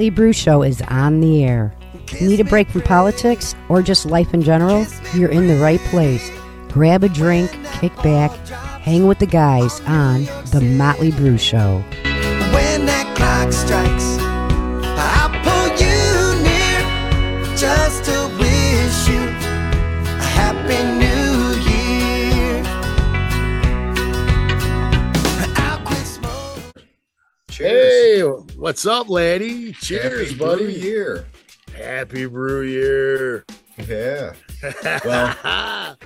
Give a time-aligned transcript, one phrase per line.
[0.00, 0.08] Happy New Year.
[0.08, 1.74] The Motley Brew Show is on the air.
[2.22, 4.86] Need a break from politics or just life in general?
[5.14, 6.30] You're in the right place.
[6.68, 7.50] Grab a drink,
[7.80, 8.30] kick back,
[8.80, 11.82] hang with the guys on The Motley Brew Show.
[12.54, 14.16] When that clock strikes,
[14.96, 16.80] I'll pull you near
[17.56, 19.20] just to wish you
[20.16, 22.62] a happy new year.
[25.56, 26.88] I'll quit smoking.
[27.50, 28.22] Hey,
[28.60, 29.72] what's up, laddie?
[29.72, 30.64] Cheers, Happy buddy.
[30.64, 31.26] Brew year.
[31.74, 33.44] Happy brew year.
[33.88, 34.34] Yeah.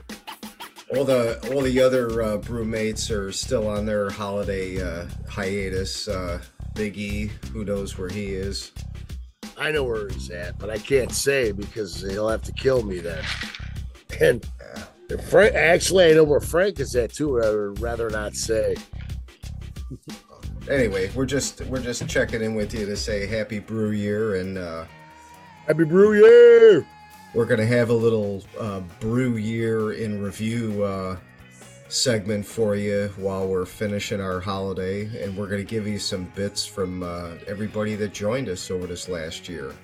[0.92, 6.06] Well, all the all the other uh, brewmates are still on their holiday uh, hiatus.
[6.06, 6.40] Uh,
[6.74, 8.70] Big E, who knows where he is?
[9.58, 13.00] I know where he's at, but I can't say because he'll have to kill me
[13.00, 13.24] then.
[14.20, 14.46] And
[15.28, 17.32] Frank, actually, I know where Frank is at too.
[17.38, 18.76] but I would rather not say.
[20.70, 24.56] Anyway, we're just we're just checking in with you to say happy brew year, and
[24.58, 24.84] uh,
[25.66, 26.86] Happy brew year.
[27.34, 31.16] we're gonna have a little uh, brew year in review uh,
[31.88, 36.64] segment for you while we're finishing our holiday, and we're gonna give you some bits
[36.64, 39.74] from uh, everybody that joined us over this last year.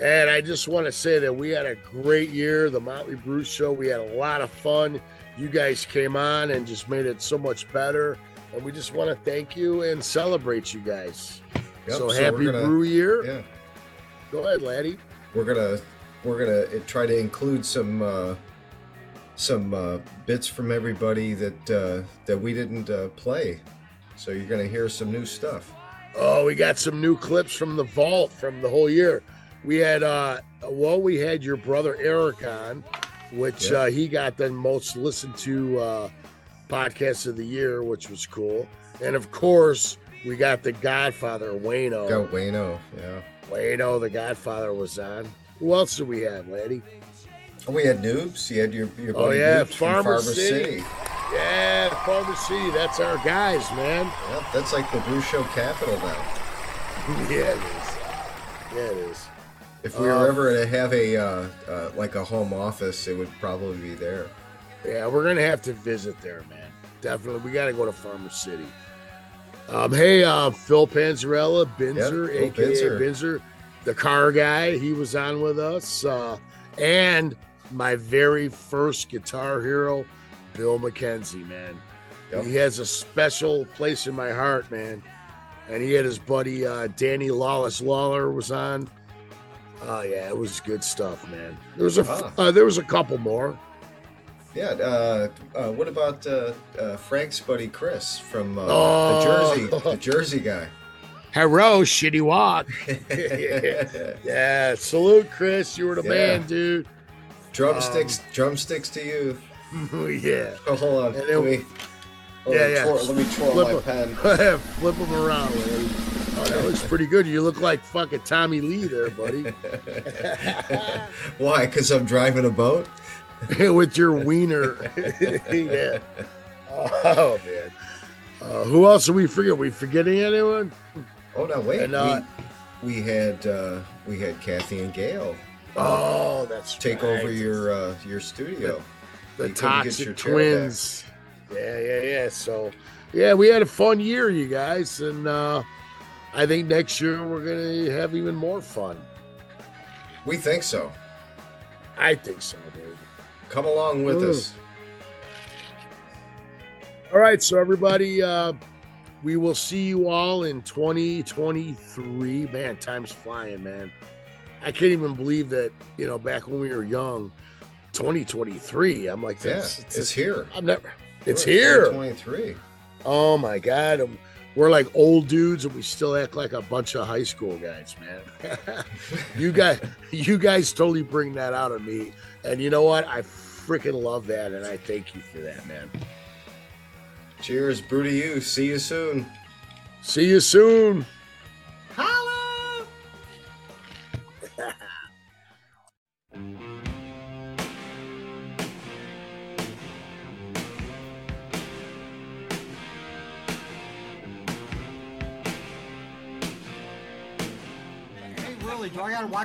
[0.00, 3.44] And I just want to say that we had a great year, the Motley Brew
[3.44, 3.70] Show.
[3.70, 4.98] We had a lot of fun.
[5.36, 8.16] You guys came on and just made it so much better.
[8.52, 11.40] And we just want to thank you and celebrate you guys.
[11.54, 11.62] Yep,
[11.98, 13.24] so, so happy gonna- brew year.
[13.24, 13.42] Yeah.
[14.32, 14.96] Go ahead, laddie.
[15.34, 15.78] we're gonna
[16.24, 18.34] we're gonna uh, try to include some uh,
[19.36, 23.60] some uh, bits from everybody that uh, that we didn't uh, play.
[24.16, 25.72] So you're gonna hear some new stuff.
[26.16, 29.22] Oh, we got some new clips from the vault from the whole year.
[29.64, 32.84] We had uh well, we had your brother Eric on,
[33.32, 33.78] which Yeah.
[33.78, 36.10] uh he got the most listened to uh
[36.70, 38.66] podcast of the year, which was cool.
[39.02, 42.08] And of course, we got the Godfather Wayno.
[42.08, 43.22] Got Wayno, yeah.
[43.50, 45.26] Wayno, the Godfather was on.
[45.58, 46.82] Who else do we have, lady?
[47.68, 48.50] Oh, we had Noobs.
[48.50, 50.64] You had your your Oh, buddy yeah, Noobs from Farmer Farmer City.
[50.80, 50.84] City.
[51.34, 52.70] Yeah, Farmer City.
[52.70, 54.06] That's our guys, man.
[54.30, 56.24] Yep, that's like the brew show capital now.
[57.28, 57.96] yeah, it is.
[58.74, 59.26] Yeah, it is.
[59.82, 63.16] If we Uh, were ever to have a uh, uh, like a home office, it
[63.16, 64.26] would probably be there.
[64.84, 66.70] Yeah, we're gonna have to visit there, man.
[67.00, 68.66] Definitely, we gotta go to Farmer City.
[69.68, 73.00] Um, hey, uh, Phil Panzarella, Binzer, Yep, aka Binzer.
[73.00, 73.42] Binzer,
[73.84, 76.36] the car guy, he was on with us, uh,
[76.78, 77.36] and
[77.70, 80.04] my very first guitar hero,
[80.54, 81.80] Bill McKenzie, man.
[82.32, 82.44] Yep.
[82.44, 85.02] He has a special place in my heart, man.
[85.68, 88.88] And he had his buddy uh, Danny Lawless Lawler was on.
[89.82, 91.56] Oh yeah, it was good stuff, man.
[91.76, 92.32] There was a Ah.
[92.38, 93.56] uh, there was a couple more.
[94.54, 94.70] Yeah.
[94.70, 99.18] Uh, uh, what about uh, uh, Frank's buddy Chris from uh, Oh.
[99.18, 99.24] the
[99.70, 100.68] Jersey, the Jersey guy?
[101.32, 102.66] Hello, shitty walk.
[103.08, 104.74] yeah, yeah.
[104.74, 105.78] salute, Chris.
[105.78, 106.08] You were the Yeah.
[106.38, 106.88] man, dude.
[107.52, 109.38] Drumsticks, drumsticks to you.
[110.20, 110.56] yeah.
[110.66, 111.12] Oh, hold on.
[111.14, 111.64] Let then- me,
[112.44, 112.82] hold Yeah, on, yeah.
[112.84, 114.14] twirl- let me twirl Flip my pen.
[114.58, 115.52] Flip them around.
[115.54, 117.26] Oh, that looks pretty good.
[117.26, 119.42] You look like fucking Tommy Lee there, buddy.
[121.38, 121.66] Why?
[121.66, 122.86] Because I'm driving a boat.
[123.58, 124.76] With your wiener.
[125.50, 125.98] yeah.
[126.70, 127.72] Oh, man.
[128.42, 129.56] Uh, who else are we forget?
[129.56, 130.72] we forgetting anyone?
[131.36, 131.80] Oh no, wait.
[131.80, 132.22] And, uh,
[132.82, 135.36] we, we had uh, we had Kathy and Gail
[135.76, 137.20] Oh, that's take right.
[137.20, 138.82] over your uh, your studio.
[139.36, 141.04] the You couldn't get toxic your twins.
[141.52, 142.28] Yeah, yeah, yeah.
[142.28, 142.70] So,
[143.12, 145.62] yeah, we had a fun year, you guys, and uh,
[146.34, 148.96] I think next year we're gonna have even more fun.
[150.26, 150.92] We think so.
[151.98, 152.89] I think so, dude.
[153.50, 154.30] Come along with Ooh.
[154.30, 154.54] us.
[157.12, 158.52] All right, so everybody, uh,
[159.24, 162.46] we will see you all in 2023.
[162.46, 163.90] Man, time's flying, man.
[164.62, 167.32] I can't even believe that, you know, back when we were young,
[167.92, 169.08] 2023.
[169.08, 170.46] I'm like, Yeah, that's, it's, here.
[170.54, 170.92] I'm never,
[171.26, 171.90] it's here.
[171.92, 172.54] Twenty three.
[173.04, 174.00] Oh my God.
[174.02, 174.18] um,
[174.56, 177.94] We're like old dudes and we still act like a bunch of high school guys,
[178.00, 178.84] man.
[179.38, 179.80] you guys,
[180.10, 182.12] you guys totally bring that out of me.
[182.44, 183.06] And you know what?
[183.06, 184.52] I freaking love that.
[184.52, 185.88] And I thank you for that, man.
[187.40, 188.40] Cheers, brew to you.
[188.40, 189.26] See you soon.
[190.02, 191.06] See you soon.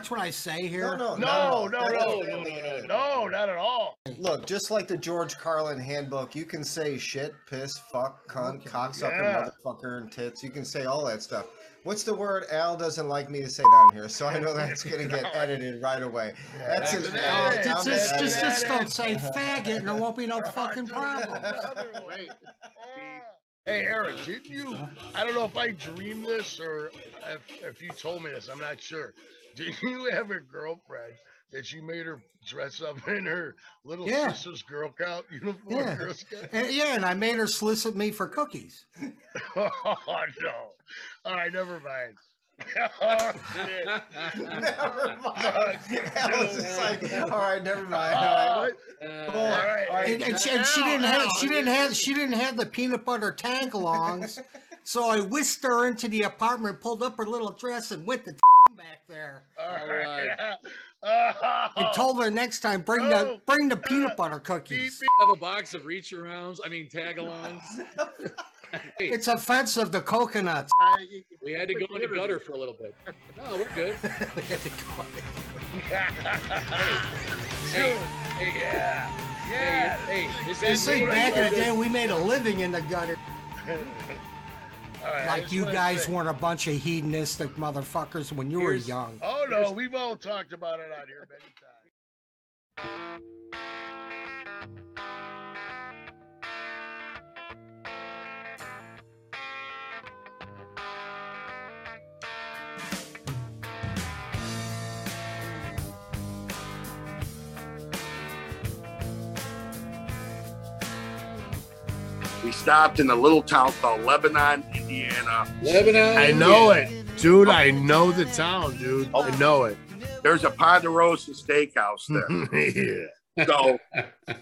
[0.05, 0.95] Watch what I say here?
[0.97, 3.97] No, no, No, no, no, no, no, no, no, not at all.
[4.19, 9.23] look, just like the George Carlin handbook, you can say shit, piss, fuck, cunt, cocksucker,
[9.23, 9.49] Yeah.
[9.65, 10.43] motherfucker, and tits.
[10.43, 11.47] You can say all that stuff.
[11.83, 14.07] What's the word Al doesn't like me to say down here?
[14.09, 16.33] So I know that's gonna get edited right away.
[16.57, 17.51] That's his Hey, Al.
[17.63, 18.41] Just, just, just, it.
[18.41, 21.41] just don't say faggot and there won't be no fucking problem.
[23.67, 24.77] Hey, Eric, didn't you?
[25.15, 26.91] I don't know if I dreamed this or
[27.33, 28.47] if, if you told me this.
[28.47, 29.15] I'm not sure.
[29.65, 31.13] Did you have a girlfriend
[31.51, 34.31] that you made her dress up in her little Yeah.
[34.33, 35.57] sister's Girl Scout uniform?
[35.69, 35.95] Yeah.
[35.95, 36.49] Girl Scout?
[36.51, 38.85] And, yeah, and I made her solicit me for cookies.
[39.55, 39.69] Oh
[40.41, 40.51] no!
[41.25, 42.15] All right, never mind.
[43.01, 43.85] oh, shit.
[44.37, 45.21] Never mind.
[45.21, 46.15] Fuck.
[46.15, 48.15] Al was just like, all right, never mind.
[48.15, 48.73] All right.
[49.01, 49.87] Uh, All right.
[49.89, 50.09] all right.
[50.09, 53.03] And, and, she, and she didn't have she didn't have she didn't have the peanut
[53.05, 54.39] butter tagalongs,
[54.83, 58.35] so I whisked her into the apartment, pulled up her little dress, and went the
[58.85, 59.43] back there.
[59.59, 60.27] All right.
[60.37, 60.55] right.
[61.07, 63.09] Oh, told her next time bring Oh.
[63.09, 64.99] the bring the peanut butter cookies.
[64.99, 65.09] beep.
[65.19, 66.59] have a box of reach arounds.
[66.65, 67.61] I mean tagalongs.
[68.99, 70.71] Hey, It's offensive to coconuts.
[71.43, 72.95] we had to go in the gutter for a little bit.
[73.37, 73.95] No, we're good.
[74.35, 74.69] We had to.
[77.71, 77.95] Hey,
[78.39, 79.07] hey, yeah.
[79.45, 79.97] hey, Yeah.
[80.07, 83.17] hey, this You see, back in the day, we made a living in the gutter.
[85.05, 89.19] Right, Like you guys weren't a bunch of hedonistic motherfuckers when you were young.
[89.21, 91.41] Oh no, we've all talked about it out here many
[92.99, 93.21] times.
[112.65, 115.45] Stopped in a little town called Lebanon, Indiana.
[115.61, 116.17] Lebanon.
[116.17, 117.47] I know it, dude.
[117.47, 119.05] I know the town, dude.
[119.09, 119.37] I oh.
[119.37, 119.77] know it.
[120.23, 123.05] There's a Ponderosa Steakhouse there.
[123.37, 123.45] yeah.
[123.45, 123.77] So,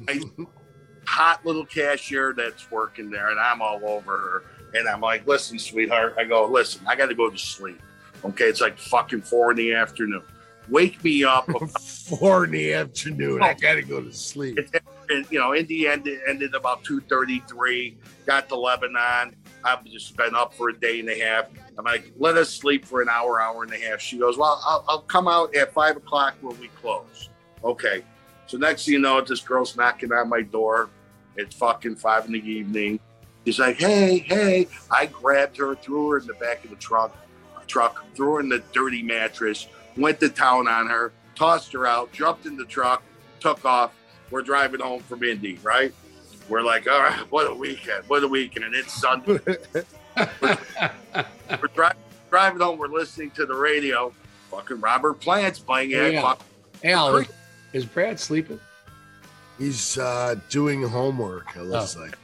[0.08, 0.20] a
[1.06, 4.44] hot little cashier that's working there, and I'm all over her.
[4.74, 6.16] And I'm like, listen, sweetheart.
[6.18, 7.82] I go, listen, I got to go to sleep.
[8.24, 10.24] Okay, it's like fucking four in the afternoon.
[10.70, 11.50] Wake me up.
[11.80, 13.42] Four in the afternoon.
[13.42, 14.60] I gotta go to sleep.
[15.10, 17.96] and, you know, Indy ended, ended about 2.33,
[18.26, 19.36] got to Lebanon.
[19.64, 21.46] I've just been up for a day and a half.
[21.78, 24.02] I'm like, let us sleep for an hour, hour and a half.
[24.02, 27.30] She goes, well, I'll, I'll come out at 5 o'clock when we close.
[27.64, 28.04] Okay.
[28.48, 30.90] So next thing you know, this girl's knocking on my door.
[31.36, 33.00] It's fucking 5 in the evening.
[33.46, 34.68] She's like, hey, hey.
[34.92, 37.16] I grabbed her, threw her in the back of the truck,
[37.68, 39.68] truck, threw her in the dirty mattress,
[39.98, 43.04] went to town on her, tossed her out, jumped in the truck,
[43.40, 43.94] took off
[44.32, 45.94] we're driving home from Indy, right?
[46.50, 49.40] We're like, all right, what a weekend, what a weekend, and it's Sunday.
[50.42, 51.88] we're dri-
[52.30, 54.14] driving home, we're listening to the radio.
[54.52, 56.22] Fucking Robert Plant's playing at Yeah.
[56.22, 56.42] fuck-
[56.84, 57.28] Al, is,
[57.74, 58.60] is Brad sleeping?
[59.60, 61.56] He's uh doing homework.
[61.56, 62.02] It looks Oh.
[62.02, 62.18] like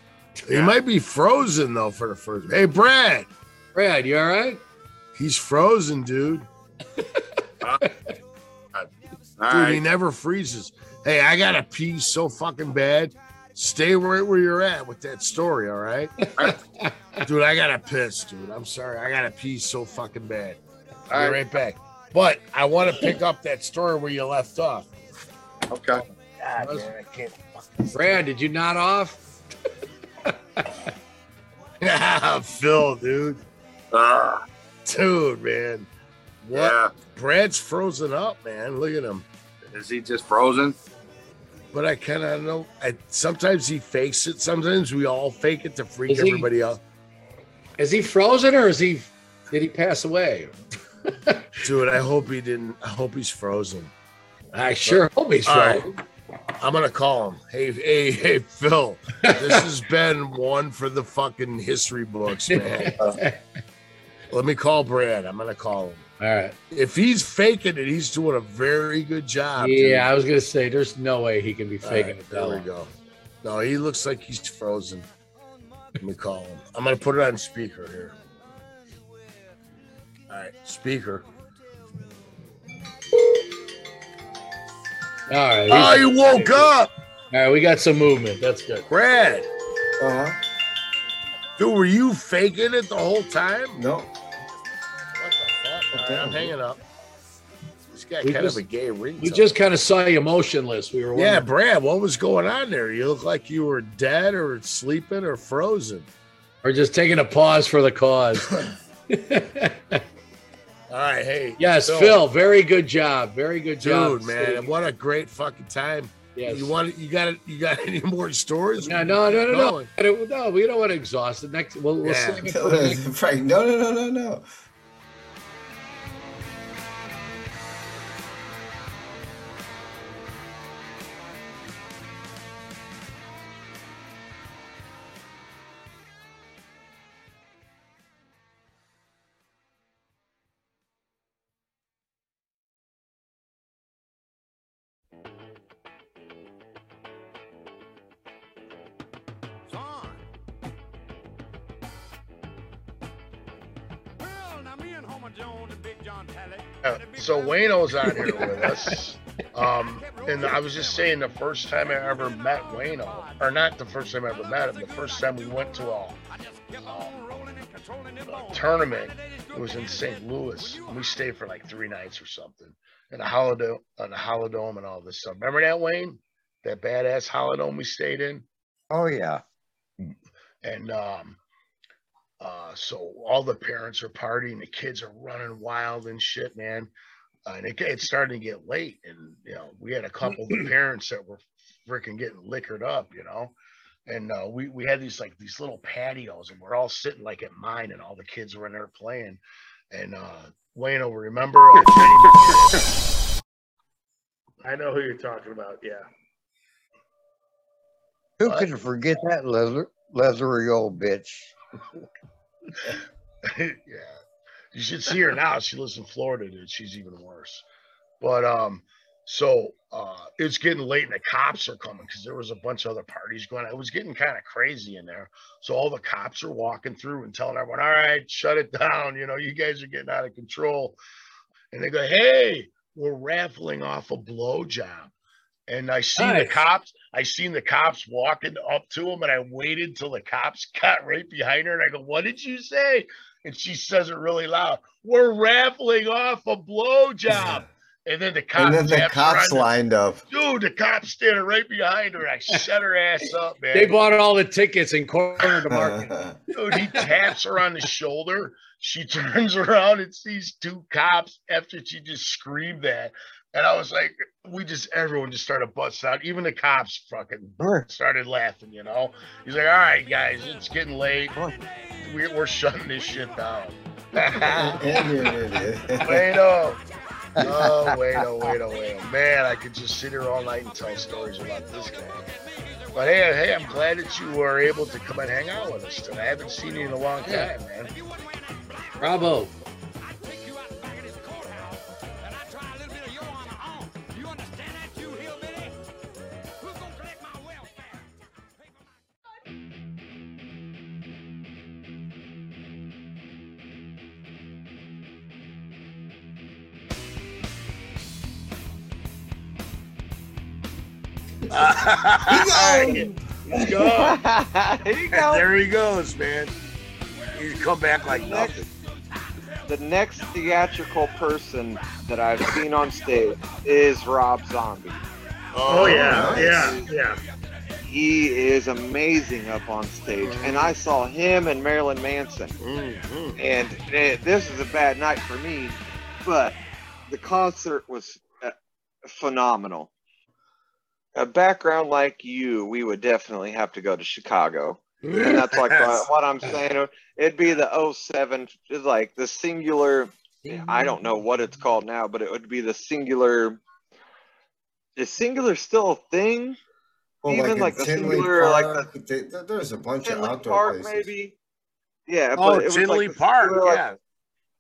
[0.48, 2.52] he might be frozen though for the first.
[2.52, 3.26] Hey, Brad,
[3.74, 4.58] Brad, you all right?
[5.18, 6.42] he's frozen, dude.
[9.52, 10.72] Dude, he never freezes.
[11.04, 13.16] Hey, I gotta pee so fucking bad.
[13.54, 16.10] Stay right where you're at with that story, all right?
[17.28, 18.50] dude, I gotta piss, dude.
[18.50, 19.00] I'm sorry.
[19.00, 20.58] I gotta pee so fucking bad.
[21.12, 21.44] All I'll be right.
[21.44, 21.78] right back.
[22.14, 24.88] But I want to pick up that story where you left off.
[25.72, 26.02] Okay.
[26.40, 27.34] God, man, I can't
[27.94, 29.44] Brad, did you not off?
[32.44, 33.38] Phil, dude.
[33.92, 34.40] Uh,
[34.86, 35.86] Dude, man.
[36.50, 36.60] What?
[36.60, 36.90] yeah.
[37.16, 38.80] Brad's frozen up, man.
[38.80, 39.24] Look at him.
[39.74, 40.74] Is he just frozen?
[41.74, 42.66] But I kind of know.
[42.82, 44.42] I, sometimes he fakes it.
[44.42, 46.80] Sometimes we all fake it to freak Is he- everybody out.
[47.78, 49.00] Is he frozen or is he?
[49.52, 50.50] Did he pass away?
[51.66, 52.76] Dude, I hope he didn't.
[52.84, 53.90] I hope he's frozen.
[54.54, 55.82] I sure hope he's All right.
[55.82, 56.02] frozen.
[56.62, 57.40] I'm gonna call him.
[57.50, 58.98] Hey, hey, hey, Phil.
[59.24, 62.94] This has been one for the fucking history books, man.
[64.32, 65.26] Let me call Brad.
[65.26, 65.96] I'm gonna call him.
[66.22, 66.54] All right.
[66.72, 69.68] If he's faking it, he's doing a very good job.
[69.68, 69.92] dude.
[69.92, 72.30] Yeah, I was gonna say there's no way he can be faking right, it.
[72.30, 72.88] there that we go.
[73.44, 75.02] No, he looks like he's frozen.
[75.94, 76.58] Let me call him.
[76.76, 78.12] I'm gonna put it on speaker here.
[80.30, 81.24] All right, speaker.
[85.32, 85.70] All right.
[85.72, 86.92] Oh, he's- he woke up,
[87.34, 88.42] All right, we got some movement.
[88.42, 88.84] That's good.
[88.90, 89.44] Brad.
[90.02, 90.32] Uh-huh.
[91.58, 93.68] Dude, were you faking it the whole time?
[93.80, 94.04] No.
[95.92, 96.02] What?
[96.02, 96.78] All right, I'm hanging up.
[97.92, 99.22] This guy We kind just- of a gay ringtone.
[99.22, 100.94] We just kind of saw you motionless.
[100.94, 101.84] We were yeah, Brad.
[101.84, 102.92] What was going on there?
[102.92, 106.04] You look like you were dead or sleeping or frozen.
[106.64, 108.46] We're just taking a pause for the cause.
[110.92, 111.56] All right, hey.
[111.60, 112.00] yes, Phil.
[112.00, 113.36] Phil, very good job.
[113.36, 114.20] Very good job.
[114.20, 116.10] Dude, man, what a great fucking time.
[116.36, 116.58] Yes.
[116.58, 117.40] You want you got it?
[117.46, 118.88] You got any more stories?
[118.88, 119.70] No, no, no, no, no.
[119.72, 119.88] Going.
[119.98, 121.52] I don't- No, we don't want to exhaust it.
[121.52, 122.36] Next, we'll, we'll Yeah.
[122.36, 123.20] save it for next.
[123.20, 124.44] Frank, no, no, no, no, no.
[156.84, 159.18] Uh, so Wayno's on here with us.
[159.56, 163.78] Um, and I was just saying the first time I ever met Wayno, or not
[163.78, 168.54] the first time I ever met him, the first time we went to a, a
[168.54, 169.12] tournament,
[169.50, 170.28] it was in St.
[170.28, 170.78] Louis.
[170.78, 172.72] And we stayed for like three nights or something.
[173.12, 175.36] In a Holidome, on a Holidome and all this stuff.
[175.40, 176.20] Remember that, Wayne?
[176.64, 178.44] That badass Holidome we stayed in?
[178.90, 179.42] Oh yeah.
[180.64, 181.38] and um
[182.42, 186.88] uh so all the parents are partying the kids are running wild and shit man
[187.46, 190.44] uh, and it, it started to get late and you know we had a couple
[190.44, 191.40] of the parents that were
[191.88, 193.52] freaking getting liquored up you know
[194.08, 197.44] and uh, we we had these like these little patios and we're all sitting like
[197.44, 199.38] at mine and all the kids were in there playing
[199.92, 200.44] and uh
[200.76, 201.84] Wayne will remember uh,
[204.66, 206.04] I know who you're talking about yeah
[208.40, 208.60] Who What?
[208.60, 211.28] could forget that leather, leathery old bitch?
[213.58, 213.70] yeah.
[214.74, 215.60] You should see her now.
[215.60, 216.70] She lives in Florida, dude.
[216.70, 217.64] She's even worse.
[218.22, 218.84] But um,
[219.26, 222.86] so uh it's getting late and the cops are coming because there was a bunch
[222.86, 223.68] of other parties going.
[223.68, 225.30] It was getting kind of crazy in there.
[225.62, 229.16] So all the cops are walking through and telling everyone, all right, shut it down.
[229.16, 230.96] You know, you guys are getting out of control.
[231.72, 235.12] And they go, Hey, we're raffling off a blowjob.
[235.70, 239.40] And I seen the cops, I seen the cops walking up to him, and I
[239.40, 241.74] waited till the cops got right behind her.
[241.74, 243.06] And I go, What did you say?
[243.46, 244.80] And she says it really loud.
[245.04, 247.66] We're raffling off a blowjob.
[248.06, 250.18] And then the cops, And then the cops on the- lined up.
[250.32, 252.28] Dude, the cops standing right behind her.
[252.28, 253.76] I shut her ass up, man.
[253.76, 256.38] They bought all the tickets and cornered the market.
[256.56, 258.54] Dude, he taps her on the shoulder.
[258.80, 263.12] She turns around and sees two cops after she just screamed that.
[263.54, 264.16] And I was like,
[264.48, 266.24] we just, everyone just started busting out.
[266.24, 267.52] Even the cops fucking
[267.88, 269.12] started laughing, you know?
[269.44, 271.32] He's like, all right, guys, it's getting late.
[272.14, 273.72] We're, we're shutting this shit down.
[274.14, 275.80] and you're an idiot.
[276.08, 276.78] Wait oh.
[277.36, 279.10] Oh, wait oh, wait oh, wait oh.
[279.12, 282.02] Man, I could just sit here all night and tell stories about this guy.
[282.94, 285.86] But hey, hey, I'm glad that you were able to come and hang out with
[285.86, 286.20] us today.
[286.20, 287.88] I haven't seen you in a long time, man.
[288.98, 289.48] Bravo.
[311.86, 312.90] There
[313.60, 314.18] you go.
[314.84, 315.34] there you go.
[315.34, 316.48] There he goes, man.
[317.38, 318.66] He's come back like nothing.
[319.68, 324.92] The next theatrical person that I've seen on stage is Rob Zombie.
[325.56, 326.92] Oh, yeah, nice.
[326.92, 327.16] yeah, yeah.
[327.86, 332.50] He is amazing up on stage, and I saw him and Marilyn Manson.
[332.50, 333.40] Mhm.
[333.40, 335.70] And eh, this is a bad night for me,
[336.26, 336.54] but
[337.10, 338.52] the concert was uh,
[339.08, 339.90] phenomenal.
[341.16, 344.80] A background like you, we would definitely have to go to Chicago.
[345.02, 346.88] And that's like what, what I'm saying.
[347.18, 350.10] It'd be the 07, it's like the Cingular.
[350.68, 353.60] I don't know what it's called now, but it would be the Cingular.
[354.96, 356.56] Is Cingular still a thing?
[357.24, 360.24] Well, Even in like the Tinley Cingular, like Park, they- there- there's a bunch of
[360.24, 361.08] outdoor Park, places.
[361.08, 361.38] maybe.
[362.08, 363.94] Yeah, Oh, but it was Tinley like Park, Cingular, like- yeah.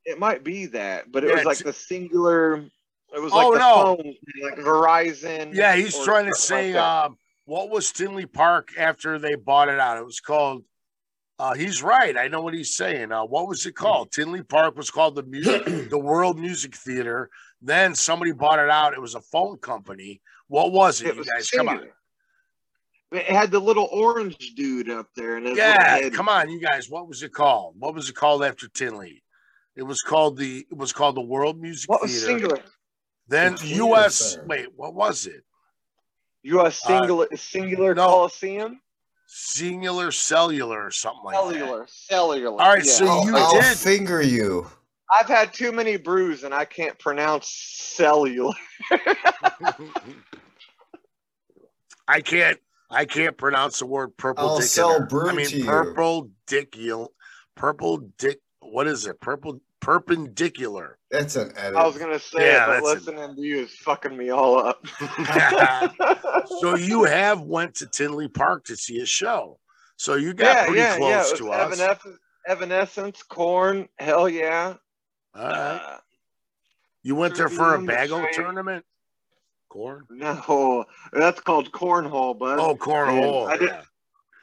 [0.05, 2.69] it might be that, but it Yeah, was like Ti- the Cingular.
[3.13, 3.75] It was Oh, like the no.
[3.97, 5.53] phone, like Verizon.
[5.53, 9.79] Yeah, he's trying to say, like um, what was Tinley Park after they bought it
[9.79, 9.97] out?
[9.97, 10.63] It was called.
[11.39, 12.17] Uh, he's right.
[12.17, 13.11] I know what he's saying.
[13.13, 14.11] Uh, what was it called?
[14.13, 17.29] Tinley Park was called the music, the World Music Theater.
[17.61, 18.93] Then somebody bought it out.
[18.93, 20.21] It was a phone company.
[20.47, 21.49] What was it, It you was guys?
[21.49, 21.87] Come on.
[23.11, 26.89] It had the little orange dude up there, and Yeah, come on, you guys.
[26.89, 27.73] What was it called?
[27.79, 29.23] What was it called after Tinley?
[29.75, 30.65] It was called the.
[30.69, 32.47] It was called the World Music What was Theater.
[32.47, 32.61] Cingular?
[33.29, 34.15] Then The U.S.
[34.15, 34.45] Center.
[34.47, 35.43] Wait, what was it?
[36.43, 36.83] U.S.
[36.85, 38.07] Uh, Cingular Cingular no.
[38.07, 38.81] Coliseum.
[39.29, 41.53] Cingular Cellular or something like that.
[41.53, 42.61] Cellular, cellular.
[42.61, 42.91] All right, yeah.
[42.91, 43.77] so I'll, you I'll did.
[43.77, 44.67] finger you.
[45.11, 48.53] I've had too many brews, and I can't pronounce cellular.
[52.07, 52.59] I can't.
[52.91, 54.49] I can't pronounce the word purple.
[54.49, 55.65] I'll dick sell brew I mean to you.
[55.65, 57.09] purple dicul.
[57.55, 58.39] Purple dick.
[58.61, 59.19] What is it?
[59.21, 60.97] Purple perpendicular.
[61.11, 61.75] That's an edit.
[61.77, 64.29] I was gonna say Yeah, it, but that's a- listening to you is fucking me
[64.29, 64.85] all up.
[66.61, 69.59] so you have went to Tinley Park to see a show.
[69.97, 71.33] So you got yeah, pretty yeah, close yeah.
[71.33, 71.79] It to was us.
[71.79, 72.17] Evanescence,
[72.47, 74.75] Evanescence, Korn, hell yeah.
[75.35, 75.51] All right.
[75.53, 75.97] Uh,
[77.03, 78.35] You went there for a bagel Betrayed.
[78.35, 78.85] tournament?
[79.69, 80.05] Corn?
[80.09, 82.57] no, that's called cornhole, bud.
[82.59, 83.47] Oh, cornhole.
[83.47, 83.81] I, did, yeah.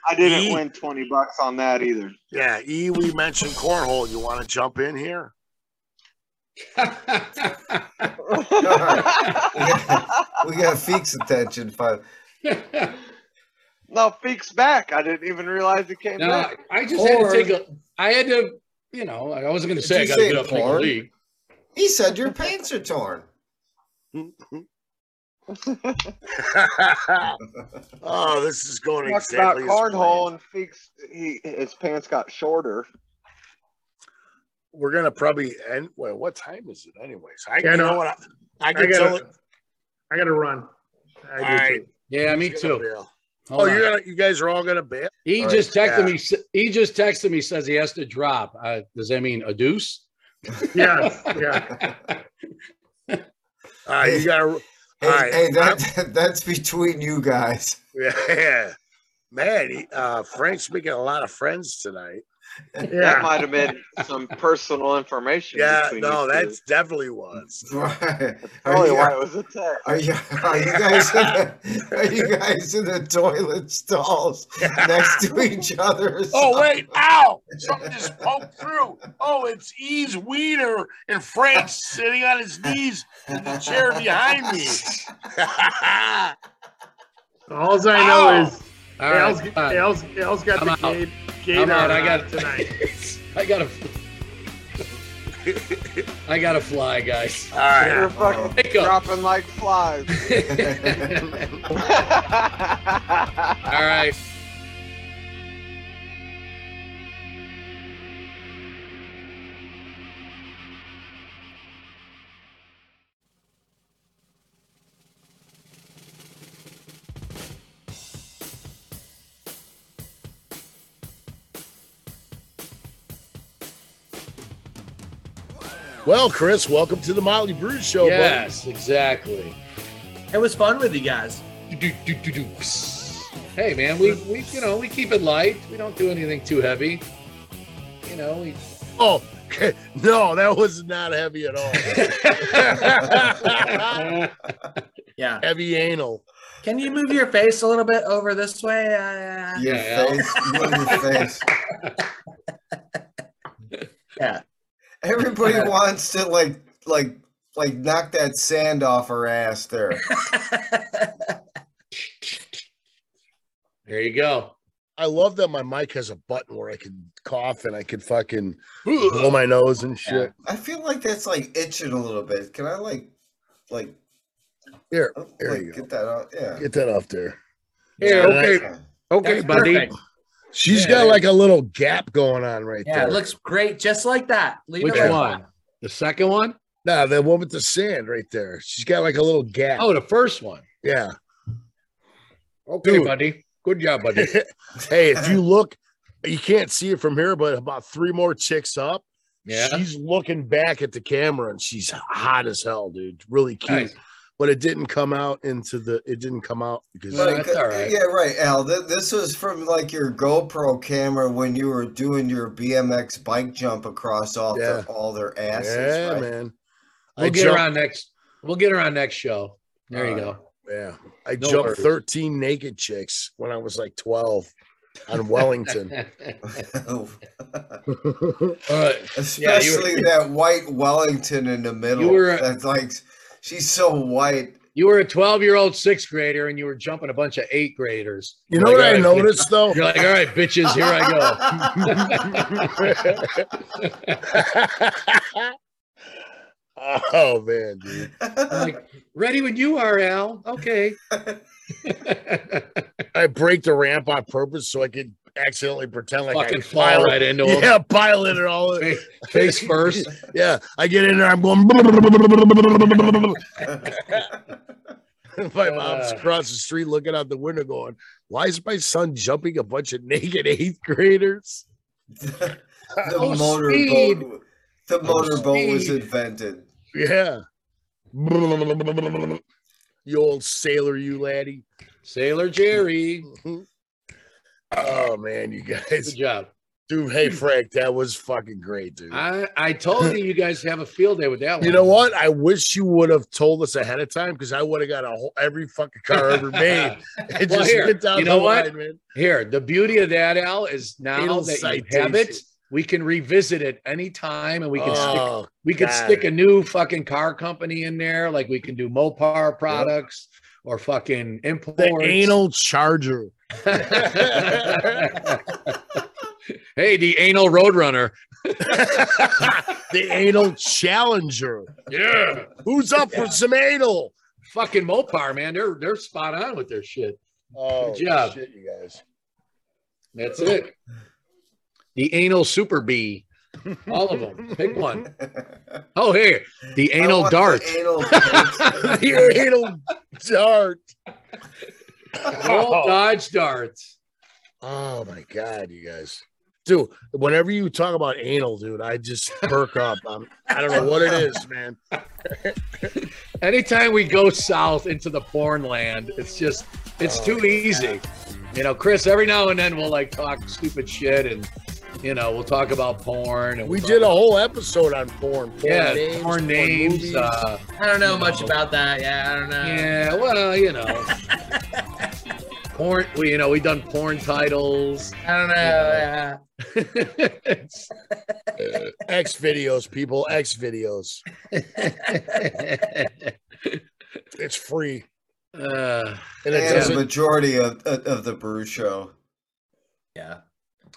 [0.09, 2.11] I didn't E- win twenty bucks on that either.
[2.31, 4.09] yeah, E, we mentioned cornhole.
[4.09, 5.33] You want to jump in here?
[6.77, 6.83] we
[10.57, 11.71] got Feek's attention.
[11.71, 12.05] Five.
[13.89, 14.93] no, Feek's back.
[14.93, 16.59] I didn't even realize he came No, back.
[16.71, 17.67] I just had to take a.
[17.99, 18.53] I had to,
[18.93, 20.67] you know, I wasn't going to say I got to get up and make a
[20.67, 20.83] porn?
[20.83, 21.11] league.
[21.75, 23.23] He said your pants are torn.
[28.03, 30.41] oh, this is going Talked exactly about as cornhole, planned.
[30.55, 32.87] and Feek's he his pants got shorter.
[34.73, 35.88] We're gonna probably end.
[35.97, 37.45] Well, what time is it, anyways?
[37.50, 38.09] I Yeah, you know what?
[38.09, 38.15] I,
[38.61, 39.31] I I can tell gotta, it.
[40.12, 40.65] I gotta run.
[41.33, 41.81] I do All right.
[41.81, 41.87] too.
[42.11, 42.79] Yeah, me too.
[42.79, 43.11] bail?
[43.49, 43.71] Hold Oh, on.
[43.76, 44.03] you're gonna.
[44.05, 45.09] You guys are all gonna bail.
[45.25, 46.05] He All just texted yeah.
[46.15, 46.19] me.
[46.53, 47.41] He just texted me.
[47.41, 48.55] Says he has to drop.
[48.62, 50.05] Uh, does that mean a deuce?
[50.75, 51.95] Yes, yeah.
[53.09, 53.17] All
[53.88, 54.61] right, you gotta.
[55.00, 55.33] Hey, right.
[55.35, 57.76] hey that, that's between you guys.
[57.95, 58.73] Yeah,
[59.33, 59.71] man.
[59.71, 62.21] he- Uh, Frank's making a lot of friends tonight.
[62.75, 65.61] That might have been some personal information.
[65.61, 66.57] Yeah, no, you two.
[66.67, 67.65] definitely was.
[67.77, 68.37] Right.
[68.65, 69.83] Probably you, why it was a text.
[69.87, 75.26] are you are you guys in the, are you guys in the toilet stalls next
[75.26, 76.23] to each other?
[76.33, 76.89] Oh wait!
[76.97, 77.43] Ow!
[77.59, 78.99] Something just poked through.
[79.21, 84.67] Oh, it's E's wiener and Frank's sitting on his knees in the chair behind me.
[87.50, 88.43] All I know Ow.
[88.43, 88.63] is
[88.99, 89.76] All right, Al's, fine.
[89.76, 90.80] Al's, Al's got I'm the out.
[90.95, 91.09] gate,
[91.45, 91.91] gate I'm out.
[91.91, 93.21] on I got tonight.
[93.37, 93.69] I got to.
[96.28, 97.50] I got to fly, guys.
[97.52, 97.93] All right.
[97.93, 98.52] You're fucking oh.
[98.56, 98.85] Pick up.
[98.85, 100.06] dropping like flies.
[103.65, 104.15] All right.
[126.06, 128.04] Well, Chris, welcome to the Motley Brew Show.
[128.04, 128.12] buddy.
[128.14, 129.52] Yes, exactly.
[130.32, 131.42] It was fun with you guys.
[133.56, 135.56] Hey, man, we, we you know we keep it light.
[135.71, 137.00] We don't do anything too heavy.
[138.08, 138.54] You know, we,
[139.00, 139.21] Oh,
[140.02, 141.73] no, that was not heavy at all.
[145.19, 145.40] Yeah.
[145.42, 146.23] heavy anal.
[146.62, 148.95] Can you move your face a little bit over this way?
[148.95, 151.40] Uh, Your Yeah, face, move your face.
[154.21, 154.40] yeah.
[155.06, 155.69] Everybody Yeah.
[155.69, 157.16] wants to like like
[157.56, 160.00] like knock that sand off her ass there.
[163.86, 164.52] there you go.
[164.99, 168.00] I love that my mic has a button where I can cough and I can
[168.00, 170.32] fucking blow my nose and shit.
[170.47, 172.52] I feel like that's like itching a little bit.
[172.54, 173.08] Can I like
[173.71, 173.95] like
[174.90, 175.80] Here, oh, there like, you go.
[175.80, 176.32] get that out?
[176.34, 176.58] Yeah.
[176.58, 177.38] Get that off there.
[178.00, 178.78] Here, Yeah, okay, That's
[179.12, 179.75] okay, That's buddy.
[179.75, 179.95] perfect.
[180.56, 183.08] She's Yeah, got there- like a little gap going on right Yeah, there.
[183.08, 184.58] it looks great, just like that.
[184.69, 185.45] Leave Which it like one?
[185.82, 186.54] The second one?
[186.86, 188.60] Nah, the one with the sand right there.
[188.62, 189.80] She's got like a little gap.
[189.82, 190.62] Oh, the first one.
[190.82, 191.10] yeah.
[192.69, 193.04] Okay, Dude.
[193.06, 193.45] buddy.
[193.64, 194.25] Good job, buddy.
[194.88, 195.76] hey, if you look,
[196.25, 199.04] you can't see it from here, but about three more chicks up,
[199.45, 199.69] Yeah.
[199.76, 203.23] she's looking back at the camera and she's hot as hell, dude.
[203.28, 203.71] Really cute.
[203.82, 203.95] Nice.
[204.39, 206.03] But it didn't come out into the.
[206.05, 207.15] It didn't come out because.
[207.15, 207.91] Well, Like, that's all right.
[207.91, 208.65] Yeah, right, Al.
[208.67, 213.55] Th- this was from like your GoPro camera when you were doing your BMX bike
[213.55, 214.73] jump across all Yeah.
[214.73, 215.75] their all their asses.
[215.75, 216.21] yeah, right?
[216.21, 216.53] man.
[217.17, 218.11] We'll I get her jumped- on next.
[218.43, 219.57] We'll get her on next show.
[219.89, 220.39] There you Uh, go.
[220.69, 220.95] Yeah,
[221.25, 221.79] I No jumped worries.
[221.79, 224.53] 13 naked chicks when I was like 12
[225.09, 225.91] on Wellington.
[226.89, 227.09] All
[228.69, 229.01] right.
[229.17, 232.05] Especially that white Wellington in the middle.
[232.05, 232.93] You were- That's like
[233.47, 234.54] she's so white.
[234.75, 237.47] You were a 12 year old sixth grader and you were jumping a bunch of
[237.50, 238.41] eighth graders.
[238.49, 239.73] You You're know like, what I "All right, noticed though?
[239.73, 241.00] You're like, all right, bitches, here I
[245.47, 245.52] go.
[247.15, 248.11] oh man, dude.
[248.21, 248.49] go.
[248.52, 250.43] like, ready when you are, Al.
[250.47, 250.93] Okay.
[253.15, 256.83] I break the ramp on purpose so I could accidentally pretend like Fucking I fall
[256.83, 257.63] pilot- right into 'em.
[257.63, 258.79] Yeah, pilot it all.
[258.81, 258.97] Fa-
[259.31, 260.07] Face first.
[260.35, 261.27] Yeah, I get in there.
[261.27, 261.67] I'm going.
[265.55, 266.17] my mom's Uh.
[266.17, 267.97] across the street looking out the window, going,
[268.29, 271.67] "Why is my son jumping a bunch of naked eighth graders?"
[272.95, 273.73] The Oh, motorboat.
[273.75, 274.25] speed.
[274.87, 276.63] The motorboat was invented.
[276.95, 277.41] Yeah.
[280.05, 281.65] You old sailor, you laddie.
[282.03, 283.25] Sailor Jerry.
[284.76, 286.47] Oh man, you guys, Good job.
[286.89, 287.13] dude.
[287.13, 289.13] Hey Frank, that was fucking great, dude.
[289.13, 291.65] I, I told you you guys have a field day with that one.
[291.67, 292.13] You know what?
[292.15, 295.05] I wish you would have told us ahead of time because I would have got
[295.05, 296.99] a whole every fucking car ever made.
[297.19, 298.65] And Well, just here, get down you know the what?
[298.67, 298.99] line, man.
[299.15, 302.37] Here, the beauty of that, Al, is now Fatal that you have it,
[302.73, 306.31] we can revisit it anytime and we can stick Oh, we can got stick a
[306.31, 308.29] new fucking car company in there.
[308.33, 310.26] Like we can do Mopar products
[310.65, 311.79] or fucking imports.
[311.81, 313.29] the anal charger.
[316.76, 318.11] hey, the anal roadrunner.
[318.45, 321.65] the anal challenger.
[321.91, 322.45] Yeah.
[322.65, 324.13] Who's up for some anal?
[324.52, 325.54] Fucking Mopar, man.
[325.54, 327.19] They're they're spot on with their shit.
[327.56, 328.32] Oh, Good job.
[328.35, 329.02] shit, you guys.
[330.15, 330.75] That's it.
[331.95, 333.26] The anal super bee.
[333.89, 334.54] All of them.
[334.56, 335.15] Pick one.
[335.99, 336.43] Oh, here.
[336.75, 337.32] The anal want
[337.63, 339.80] the anal Your anal
[340.26, 340.80] dart.
[342.49, 342.87] All oh.
[342.87, 343.99] Dodge darts.
[344.63, 346.23] Oh my god, you guys.
[346.65, 349.99] Dude, whenever you talk about anal, dude, I just perk up.
[350.05, 351.76] I'm, I don't know what it is, man.
[353.43, 356.67] Anytime we go south into the porn land, it's just
[356.99, 358.00] it's oh too easy.
[358.55, 361.49] You know, Chris, every now and then we'll like talk stupid shit and
[362.02, 365.50] you know, we'll talk about porn and We we'll did a whole episode on porn.
[365.52, 366.93] porn yeah, names, porn names.
[366.95, 367.17] movies.
[367.17, 368.47] Uh, I don't know You much know.
[368.47, 369.00] about that.
[369.00, 369.67] Yeah, I don't know.
[369.67, 370.87] yeah, well, you know.
[372.76, 375.13] porn we you know, we done porn titles.
[375.26, 375.54] I don't know.
[375.54, 376.37] Yeah.
[377.47, 377.89] It's-
[379.09, 380.26] X videos, people.
[380.30, 381.21] X videos.
[384.39, 385.04] It's free.
[385.54, 389.13] uh, And it and the majority of, of of the brew show.
[390.15, 390.41] Yeah.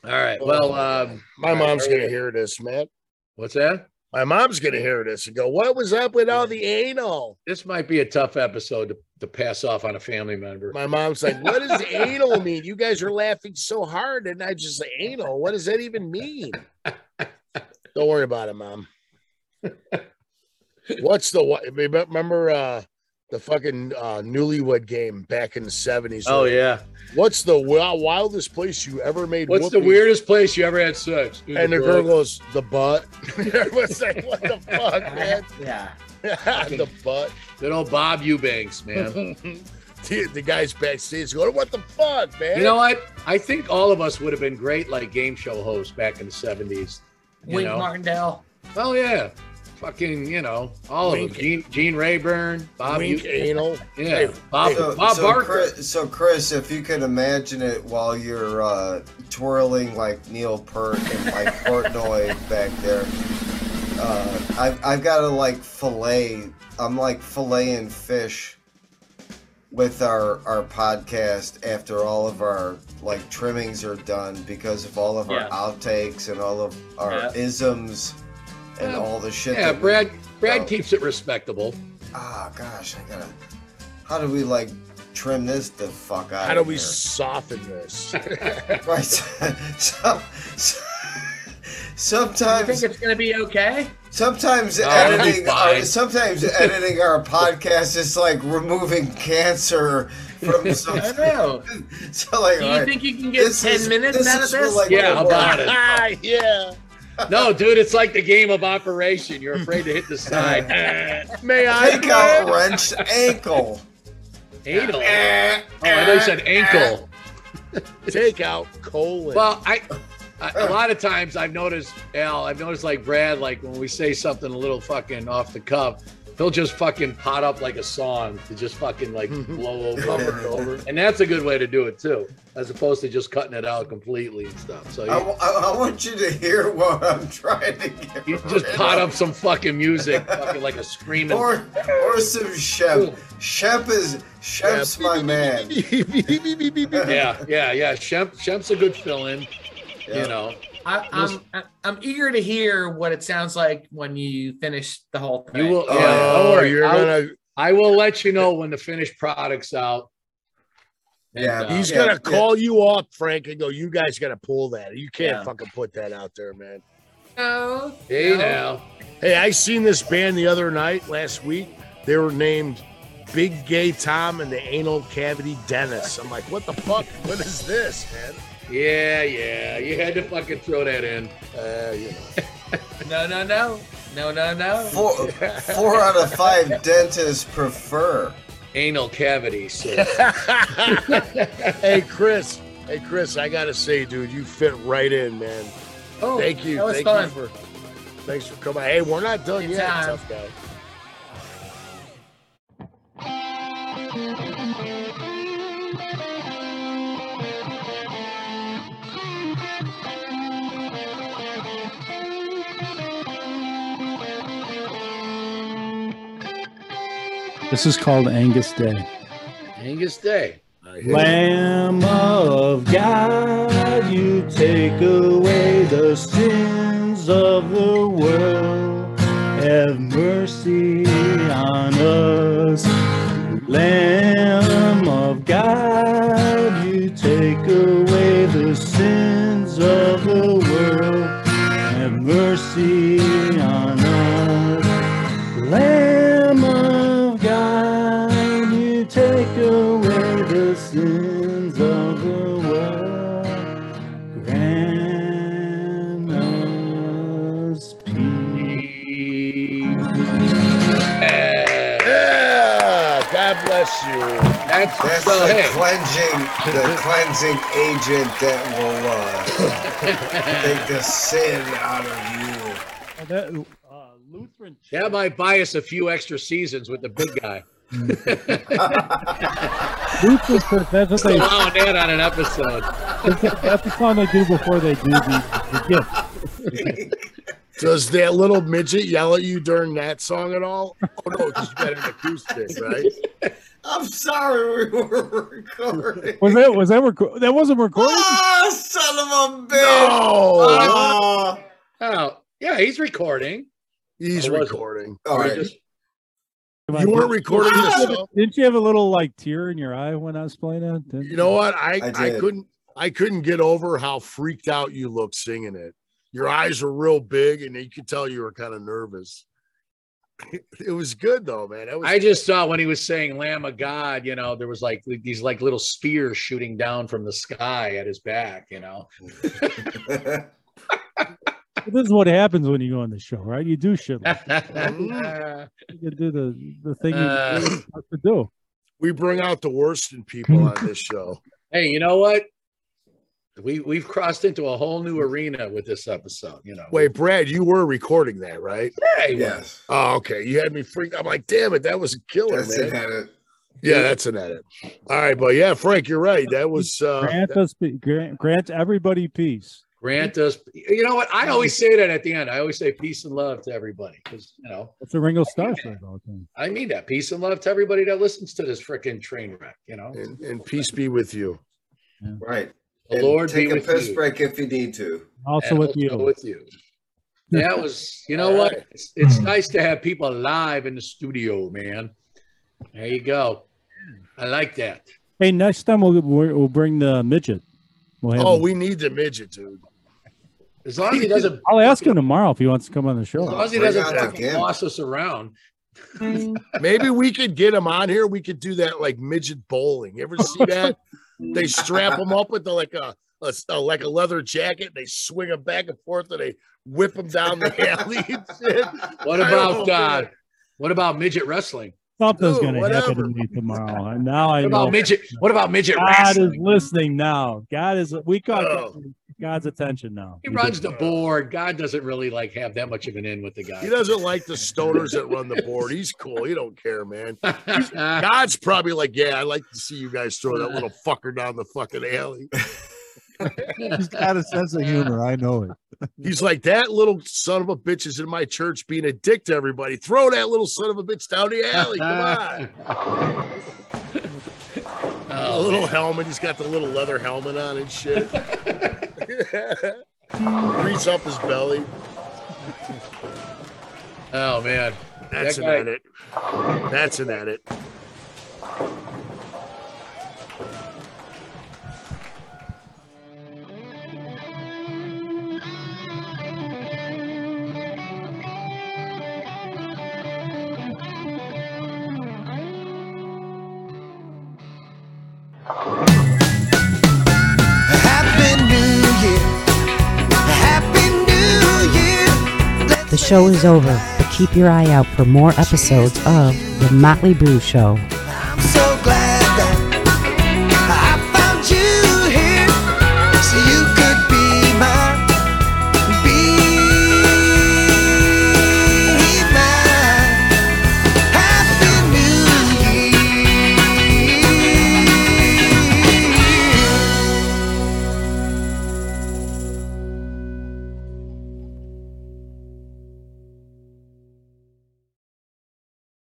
[0.06, 0.40] All right.
[0.44, 2.88] Well, um, my mom's gonna hear this, man.
[3.36, 3.88] What's that?
[4.12, 7.38] My mom's gonna hear this and go, What was up with all the anal?
[7.46, 10.72] This might be a tough episode to, to pass off on a family member.
[10.74, 12.64] My mom's like, What does anal mean?
[12.64, 14.26] You guys are laughing so hard.
[14.28, 16.52] And I just say, Anal, what does that even mean?
[17.96, 18.88] Don't worry about it, mom.
[21.02, 21.64] What's the what?
[21.72, 22.82] Remember uh,
[23.30, 26.26] the fucking uh, newlywed game back in the 70s?
[26.28, 26.80] Oh yeah.
[27.16, 29.50] What's the wi- wildest place you ever made?
[29.50, 31.42] What's the weirdest place you ever had sex?
[31.48, 31.86] In And the butt.
[31.88, 33.06] girl goes, The butt.
[33.38, 35.44] Everyone's like, What the fuck, man?
[35.62, 35.92] Yeah.
[36.68, 37.32] the butt.
[37.60, 39.14] Good old Bob Eubanks, man.
[40.08, 42.58] the, the guys backstage going, What the fuck, man?
[42.58, 43.02] you know what?
[43.26, 46.26] I think all of us would have been great like game show hosts back in
[46.28, 47.02] the seventies.
[47.48, 47.78] You Wink know?
[47.78, 48.44] Martindale.
[48.76, 49.30] Oh yeah.
[49.80, 51.32] Fucking, you know, all Wink.
[51.32, 51.44] of them.
[51.46, 53.78] Gene, Gene Rayburn, Bob Wink Eu- anal.
[53.98, 54.06] Yeah.
[54.06, 55.46] Hey, Bob, So, Bob so Barker.
[55.46, 61.00] Chris, so Chris, if you could imagine it while you're uh, twirling like Neil Peart
[61.16, 63.06] and like Portnoy back there,
[64.02, 66.44] uh, I've I've got to like fillet.
[66.78, 68.58] I'm like filleting fish
[69.72, 75.18] with our our podcast after all of our like trimmings are done because of all
[75.18, 77.32] of our outtakes and all of our Yeah.
[77.34, 78.14] isms
[78.80, 79.00] and Yeah.
[79.00, 79.56] all the shit.
[79.58, 80.66] Yeah, that we- Brad Brad Oh.
[80.66, 81.74] keeps it respectable.
[82.16, 83.28] Ah, gosh, I gotta.
[84.06, 84.70] How do we like
[85.14, 86.48] trim this the fuck out?
[86.48, 86.80] How do of we here?
[86.80, 88.14] soften this?
[88.88, 89.06] Right.
[89.06, 90.22] so,
[91.96, 93.88] so, I think it's gonna be okay.
[94.10, 95.76] sometimes Oh, editing, fine.
[95.78, 100.10] our, sometimes editing our podcast is like removing cancer
[100.44, 101.00] from some.
[101.04, 101.64] I know.
[102.12, 104.50] so like, Do you right, think you can get ten is- minutes this out of
[104.50, 104.76] this?
[104.76, 105.32] like, Yeah, the how work.
[105.34, 105.68] about it?
[105.70, 106.72] ah, yeah.
[107.30, 109.42] No, dude, it's like the game of operation.
[109.42, 110.68] You're afraid to hit the side.
[111.44, 111.92] May I?
[111.92, 113.82] Take out wrenched ankle.
[114.66, 115.02] Anal.
[115.02, 117.10] Eh, oh, I thought you said eh, ankle.
[117.76, 117.80] Eh.
[118.08, 119.36] Take out colon.
[119.36, 119.82] Well, I,
[120.42, 123.88] I a lot of times I've noticed Al, I've noticed like Brad, like when we
[123.88, 126.04] say something a little fucking off the cuff,
[126.40, 130.32] he'll just fucking pot up like a song to just fucking like blow over Cover
[130.32, 130.80] and over.
[130.88, 133.66] And that's a good way to do it too, as opposed to just cutting it
[133.66, 134.90] out completely and stuff.
[134.92, 138.28] So I, I- I want you to hear what I'm trying to get.
[138.28, 139.10] you just pot of.
[139.10, 141.38] up some fucking music, fucking like a screaming.
[141.38, 141.64] or
[142.06, 143.16] or some Shep.
[143.40, 145.68] Shep is Shep's my man.
[145.70, 147.94] yeah, yeah, yeah.
[147.94, 149.46] Shemp, Shemp's a good fill-in.
[150.08, 150.22] Yeah.
[150.24, 154.54] You know, I, I'm I- I'm eager to hear what it sounds like when you
[154.60, 155.66] finish the whole thing.
[155.66, 155.86] you will.
[155.90, 156.70] Oh, Yeah, don't worry.
[156.70, 157.28] you're I'll- gonna.
[157.58, 160.10] I will let you know when the finished product's out.
[161.36, 162.18] And, Yeah, uh, He's Yeah, gonna yeah.
[162.20, 163.68] call you up, Frank, and go.
[163.70, 164.96] You guys gotta pull that.
[164.98, 165.44] You can't Yeah.
[165.44, 166.82] fucking put that out there, man.
[167.38, 168.38] No, hey no.
[168.38, 168.82] now.
[169.22, 171.68] Hey, I seen this band the other night, last week.
[172.06, 172.82] They were named
[173.34, 176.18] Big Gay Tom and the Anal Cavity Dennis.
[176.18, 177.06] I'm like, what the fuck?
[177.26, 178.34] What is this, man?
[178.72, 179.78] Yeah, yeah.
[179.80, 181.28] You had to fucking throw that in.
[181.58, 182.12] Uh, you
[183.10, 183.28] know.
[183.28, 183.80] No, no, no.
[184.16, 184.84] No, no, no.
[184.92, 185.28] Four,
[185.74, 188.34] four out of five dentists prefer.
[188.76, 189.70] Anal cavity.
[189.70, 189.90] So.
[191.82, 192.60] hey, Chris.
[192.88, 193.38] Hey, Chris.
[193.38, 195.66] I gotta say, dude, you fit right in, man.
[196.22, 196.76] Oh, Thank you.
[196.76, 197.24] that was Thank fun.
[197.26, 197.48] you for.
[198.24, 198.84] Thanks for coming.
[198.84, 200.06] Hey, we're not done yet, Anytime.
[200.06, 200.48] tough guy.
[217.72, 219.08] This is called Agnus Dei.
[219.78, 220.60] Agnus Dei.
[221.06, 229.20] Lamb of God, you take away the sins of the world.
[229.20, 231.06] Have mercy
[231.52, 232.88] on us.
[233.68, 241.46] Lamb of God, you take away the sins of the world.
[241.46, 243.09] Have mercy
[264.80, 265.68] That's, That's so, the hey.
[265.74, 266.40] cleansing,
[266.72, 269.44] the cleansing agent that will uh,
[270.64, 273.26] take the sin out of you.
[273.26, 277.62] That, uh, Lutheran That might buy us a few extra seasons with the big guy.
[280.24, 282.84] Lutheran church, that's what they, Allowing that on an episode.
[283.62, 287.16] that's the song they do before they do the, the gift.
[287.80, 290.96] Does that little midget yell at you during that song at all?
[291.02, 293.06] Oh no, because you got an acoustic, right?
[293.84, 296.38] I'm sorry we were recording.
[296.42, 298.14] Was that was that reco- that wasn't recorded?
[298.18, 299.82] Ah, son of a bitch!
[299.82, 300.66] No.
[300.70, 301.64] Ah.
[302.02, 303.68] Oh, yeah, he's recording.
[304.18, 305.18] He's Or recording.
[305.28, 305.56] all Or right.
[305.56, 305.76] just-
[306.88, 309.10] Come on, You weren't recording didn't this you have a- Didn't you have a little
[309.12, 311.08] like tear in your eye when I was playing it?
[311.10, 311.76] Didn't You know what?
[311.76, 312.66] I, I I, couldn't
[312.98, 315.94] I couldn't get over how freaked out you looked singing it.
[316.32, 319.46] Your eyes were real big, and you could tell you were kind of nervous.
[320.86, 321.88] It was good though, man.
[321.88, 324.68] That was I just thought when he was saying Lamb of God, you know, there
[324.70, 328.80] was like these like little spears shooting down from the sky at his back, you
[328.80, 329.08] know.
[331.88, 333.66] This is what happens when you go on the show, right?
[333.66, 334.22] You do shit.
[334.22, 335.66] Like Uh,
[336.02, 337.60] you do the the thing you Uh.
[337.64, 338.52] you're to do.
[339.00, 341.38] we bring out the worst in people on this show.
[341.72, 342.44] hey, you know what?
[343.62, 346.86] We we've crossed into a whole new arena with this episode, you know.
[346.92, 348.94] Wait, Brad, you were recording that, right?
[349.18, 349.82] Hey, yes.
[349.90, 350.46] Oh, okay.
[350.48, 351.14] You had me freaked.
[351.16, 352.88] I'm like, damn it, that was a killer, That's man.
[352.88, 352.94] it.
[352.94, 353.30] Had it.
[353.82, 354.62] Yeah, that's an edit.
[355.10, 356.48] All right, but yeah, Frank, you're right.
[356.52, 359.84] That was uh Grant us, pe- grant, grant everybody peace.
[360.02, 361.28] grant us you know what?
[361.34, 362.50] I always say that at the end.
[362.50, 364.20] I always say peace and love to everybody.
[364.24, 365.98] Because you know, That's a Ringo Starr song.
[366.06, 366.46] all the.
[366.56, 367.08] I mean that.
[367.08, 370.12] Peace and love to everybody that listens to this freaking train wreck, you know.
[370.16, 371.60] and, and peace be with you.
[372.22, 372.72] Right.
[373.10, 374.16] The And Lord take be a with piss you.
[374.16, 375.26] break if you need to.
[375.46, 376.18] Also And with also you.
[376.18, 376.66] with you.
[377.52, 378.86] That was, you know what?
[378.92, 379.44] It's, it's mm.
[379.44, 382.12] nice to have people live in the studio, man.
[382.94, 383.64] There you go.
[384.38, 385.08] I like that.
[385.40, 387.62] Hey, next time we'll we'll we'll bring the midget.
[388.22, 388.62] We'll have Oh, him.
[388.62, 389.82] we need the midget, dude.
[390.86, 393.16] As long as he doesn't, I'll ask him tomorrow if he wants to come on
[393.16, 393.44] the as show.
[393.44, 394.58] long as he doesn't out the fucking gimp.
[394.60, 395.52] boss us around.
[396.18, 396.56] Mm.
[396.82, 398.28] Maybe we could get him on here.
[398.28, 400.18] We could do that like midget bowling.
[400.18, 400.98] You ever see that?
[401.40, 404.92] they strap them up with the, like a, a, a- like a leather jacket.
[404.94, 408.26] They swing them back and forth, and they whip them down the alley.
[409.24, 410.26] What about uh,
[410.78, 411.94] what about midget wrestling?
[412.20, 414.08] Something's going to happen to me tomorrow.
[414.08, 415.22] And now I What know about midget?
[415.40, 416.54] What about midget God wrestling?
[416.54, 417.64] is listening now.
[417.72, 419.02] God is we got Oh.
[419.42, 420.42] God's attention now.
[420.44, 421.50] He runs the board.
[421.50, 423.80] God doesn't really like have that much of an in with the guy.
[423.80, 425.92] He doesn't like the stoners that run the board.
[425.94, 426.44] He's cool.
[426.44, 427.38] He don't care, man.
[427.94, 431.56] God's probably like, yeah, I'd like to see you guys throw that little fucker down
[431.56, 432.50] the fucking alley.
[433.78, 435.24] He's got a sense of humor.
[435.26, 435.72] I know it.
[436.22, 439.46] He's like, that little son of a bitch is in my church being a dick
[439.46, 439.96] to everybody.
[439.98, 442.00] Throw that little son of a bitch down the alley.
[442.00, 442.70] Come on.
[445.32, 446.26] Oh, a little helmet.
[446.28, 448.30] He's got the little leather helmet on and shit.
[450.32, 451.84] Grease up his belly.
[454.34, 454.94] oh man,
[455.32, 456.02] That's That an guy- edit.
[456.92, 457.62] That's an edit.
[483.30, 487.60] Show is over, but keep your eye out for more episodes of The Motley Brew
[487.60, 487.96] Show.